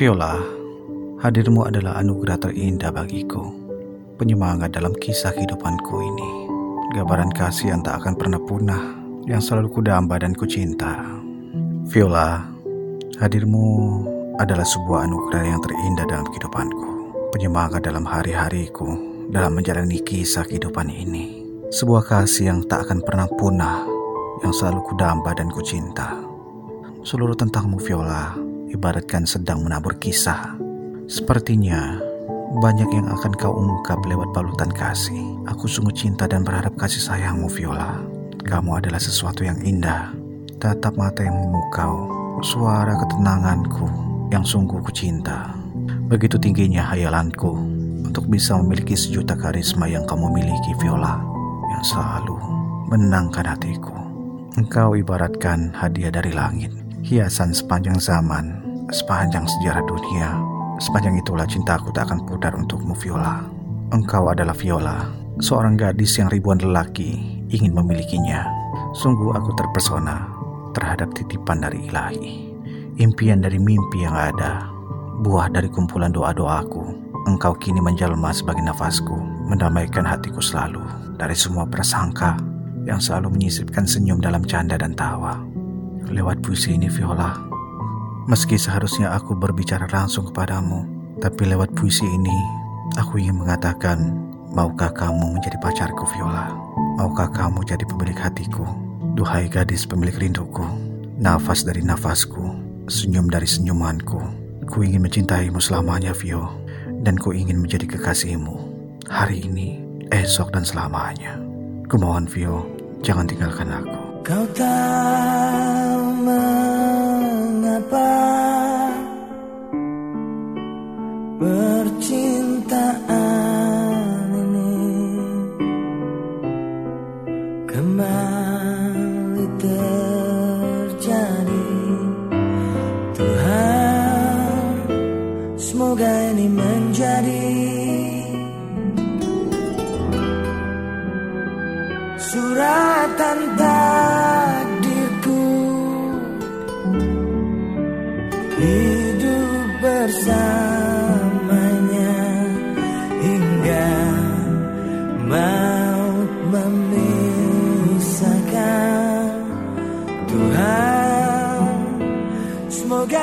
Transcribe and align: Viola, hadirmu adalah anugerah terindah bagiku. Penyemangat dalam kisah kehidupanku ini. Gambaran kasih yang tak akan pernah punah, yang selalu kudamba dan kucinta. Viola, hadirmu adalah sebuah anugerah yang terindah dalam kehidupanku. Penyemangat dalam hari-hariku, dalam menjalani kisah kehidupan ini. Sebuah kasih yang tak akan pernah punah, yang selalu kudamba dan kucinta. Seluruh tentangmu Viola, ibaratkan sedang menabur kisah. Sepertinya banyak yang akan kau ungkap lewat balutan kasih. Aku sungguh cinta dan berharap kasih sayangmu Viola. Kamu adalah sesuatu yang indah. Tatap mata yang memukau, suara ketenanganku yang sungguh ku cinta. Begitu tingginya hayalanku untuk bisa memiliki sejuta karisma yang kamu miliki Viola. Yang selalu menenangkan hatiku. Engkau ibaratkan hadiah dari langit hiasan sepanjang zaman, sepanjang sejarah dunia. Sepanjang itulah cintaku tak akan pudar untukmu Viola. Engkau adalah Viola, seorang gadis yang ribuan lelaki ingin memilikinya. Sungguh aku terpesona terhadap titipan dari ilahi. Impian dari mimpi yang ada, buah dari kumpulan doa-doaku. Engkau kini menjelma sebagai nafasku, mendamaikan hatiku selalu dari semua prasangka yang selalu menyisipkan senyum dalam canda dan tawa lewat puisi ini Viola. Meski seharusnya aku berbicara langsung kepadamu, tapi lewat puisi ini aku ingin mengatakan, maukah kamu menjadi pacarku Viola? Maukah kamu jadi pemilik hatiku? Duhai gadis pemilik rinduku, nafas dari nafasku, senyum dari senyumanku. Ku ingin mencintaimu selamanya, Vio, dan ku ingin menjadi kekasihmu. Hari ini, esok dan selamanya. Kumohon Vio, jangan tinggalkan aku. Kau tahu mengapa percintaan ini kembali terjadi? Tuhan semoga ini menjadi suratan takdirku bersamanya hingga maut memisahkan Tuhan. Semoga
Viola, 0.00 0.40
hadirmu 1.20 1.68
adalah 1.68 2.00
anugerah 2.00 2.40
terindah 2.40 2.88
bagiku. 2.88 3.52
Penyemangat 4.16 4.72
dalam 4.72 4.96
kisah 4.96 5.28
kehidupanku 5.28 5.92
ini. 6.00 6.30
Gambaran 6.96 7.28
kasih 7.36 7.76
yang 7.76 7.84
tak 7.84 8.00
akan 8.00 8.16
pernah 8.16 8.40
punah, 8.40 8.96
yang 9.28 9.44
selalu 9.44 9.68
kudamba 9.68 10.16
dan 10.16 10.32
kucinta. 10.32 11.04
Viola, 11.92 12.48
hadirmu 13.20 13.68
adalah 14.40 14.64
sebuah 14.64 15.04
anugerah 15.04 15.44
yang 15.44 15.60
terindah 15.60 16.08
dalam 16.08 16.24
kehidupanku. 16.32 16.88
Penyemangat 17.36 17.84
dalam 17.84 18.08
hari-hariku, 18.08 18.88
dalam 19.28 19.52
menjalani 19.52 20.00
kisah 20.00 20.48
kehidupan 20.48 20.88
ini. 20.88 21.44
Sebuah 21.76 22.08
kasih 22.08 22.48
yang 22.48 22.64
tak 22.64 22.88
akan 22.88 23.04
pernah 23.04 23.28
punah, 23.36 23.84
yang 24.40 24.56
selalu 24.56 24.80
kudamba 24.80 25.36
dan 25.36 25.52
kucinta. 25.52 26.16
Seluruh 27.04 27.36
tentangmu 27.36 27.76
Viola, 27.84 28.48
ibaratkan 28.70 29.26
sedang 29.26 29.66
menabur 29.66 29.98
kisah. 29.98 30.54
Sepertinya 31.10 31.98
banyak 32.62 32.90
yang 32.94 33.10
akan 33.10 33.34
kau 33.34 33.54
ungkap 33.54 33.98
lewat 34.06 34.30
balutan 34.30 34.70
kasih. 34.70 35.38
Aku 35.50 35.66
sungguh 35.66 35.94
cinta 35.94 36.30
dan 36.30 36.46
berharap 36.46 36.74
kasih 36.78 37.02
sayangmu 37.02 37.50
Viola. 37.50 37.98
Kamu 38.46 38.78
adalah 38.78 39.02
sesuatu 39.02 39.42
yang 39.42 39.58
indah. 39.62 40.14
Tatap 40.62 40.94
mata 40.94 41.26
yang 41.26 41.34
memukau, 41.34 42.10
suara 42.42 42.94
ketenanganku 42.94 43.86
yang 44.30 44.46
sungguh 44.46 44.78
ku 44.82 44.90
cinta. 44.94 45.54
Begitu 46.06 46.38
tingginya 46.38 46.90
hayalanku 46.90 47.54
untuk 48.06 48.26
bisa 48.26 48.58
memiliki 48.58 48.94
sejuta 48.98 49.38
karisma 49.38 49.86
yang 49.90 50.06
kamu 50.06 50.30
miliki 50.30 50.72
Viola. 50.78 51.18
Yang 51.78 51.94
selalu 51.94 52.38
menenangkan 52.90 53.46
hatiku. 53.46 53.94
Engkau 54.58 54.98
ibaratkan 54.98 55.70
hadiah 55.70 56.10
dari 56.10 56.34
langit 56.34 56.79
hiasan 57.00 57.56
sepanjang 57.56 57.96
zaman, 57.96 58.60
sepanjang 58.92 59.48
sejarah 59.48 59.84
dunia. 59.88 60.36
Sepanjang 60.80 61.16
itulah 61.20 61.44
cintaku 61.48 61.92
tak 61.92 62.08
akan 62.08 62.24
pudar 62.24 62.52
untukmu 62.56 62.96
Viola. 62.96 63.44
Engkau 63.92 64.28
adalah 64.32 64.56
Viola, 64.56 65.08
seorang 65.40 65.76
gadis 65.76 66.16
yang 66.20 66.28
ribuan 66.32 66.60
lelaki 66.60 67.20
ingin 67.52 67.72
memilikinya. 67.72 68.44
Sungguh 68.96 69.32
aku 69.32 69.52
terpesona 69.56 70.28
terhadap 70.76 71.12
titipan 71.16 71.64
dari 71.64 71.88
ilahi. 71.88 72.52
Impian 73.00 73.40
dari 73.40 73.56
mimpi 73.56 74.04
yang 74.04 74.14
ada, 74.14 74.68
buah 75.24 75.48
dari 75.48 75.72
kumpulan 75.72 76.12
doa-doaku. 76.12 77.00
Engkau 77.28 77.52
kini 77.60 77.80
menjelma 77.84 78.32
sebagai 78.32 78.64
nafasku, 78.64 79.16
mendamaikan 79.48 80.04
hatiku 80.04 80.40
selalu 80.40 80.80
dari 81.20 81.36
semua 81.36 81.68
prasangka 81.68 82.40
yang 82.88 82.96
selalu 82.96 83.36
menyisipkan 83.36 83.84
senyum 83.84 84.24
dalam 84.24 84.40
canda 84.40 84.80
dan 84.80 84.96
tawa 84.96 85.49
lewat 86.08 86.40
puisi 86.40 86.72
ini 86.78 86.88
Viola. 86.88 87.36
Meski 88.30 88.56
seharusnya 88.56 89.12
aku 89.12 89.36
berbicara 89.36 89.90
langsung 89.90 90.30
kepadamu, 90.30 90.86
tapi 91.20 91.50
lewat 91.50 91.74
puisi 91.76 92.06
ini 92.06 92.36
aku 92.96 93.20
ingin 93.20 93.36
mengatakan, 93.36 94.16
maukah 94.54 94.90
kamu 94.94 95.36
menjadi 95.36 95.58
pacarku 95.60 96.08
Viola? 96.14 96.54
Maukah 96.96 97.28
kamu 97.30 97.62
jadi 97.68 97.84
pemilik 97.84 98.16
hatiku? 98.16 98.64
Duhai 99.18 99.50
gadis 99.50 99.84
pemilik 99.84 100.16
rinduku, 100.16 100.64
nafas 101.18 101.66
dari 101.66 101.82
nafasku, 101.82 102.54
senyum 102.88 103.28
dari 103.28 103.46
senyumanku. 103.46 104.18
Ku 104.70 104.86
ingin 104.86 105.02
mencintaimu 105.02 105.58
selamanya, 105.58 106.14
Vio, 106.14 106.46
dan 107.02 107.18
ku 107.18 107.34
ingin 107.34 107.58
menjadi 107.58 107.90
kekasihmu. 107.90 108.54
Hari 109.10 109.50
ini, 109.50 109.82
esok 110.14 110.54
dan 110.54 110.62
selamanya. 110.62 111.42
Kumohon 111.90 112.30
Vio, 112.30 112.70
jangan 113.02 113.26
tinggalkan 113.26 113.66
aku. 113.66 113.98
Kau 114.22 114.46
tahu 114.54 115.69
mengapa 116.30 118.14
percintaan 121.40 123.00
ini 124.30 124.78
kembali 127.66 129.46
terjadi? 129.58 131.66
Tuhan 133.18 134.86
semoga 135.58 136.30
ini 136.30 136.46
menjadi 136.46 137.50
suratan 142.20 143.38
takdirku 143.58 143.99
bersamanya 150.10 151.54
hingga 153.22 153.94
maut 155.30 156.30
memisahkan 156.50 157.30
Tuhan. 160.26 161.62
Semoga 162.66 163.22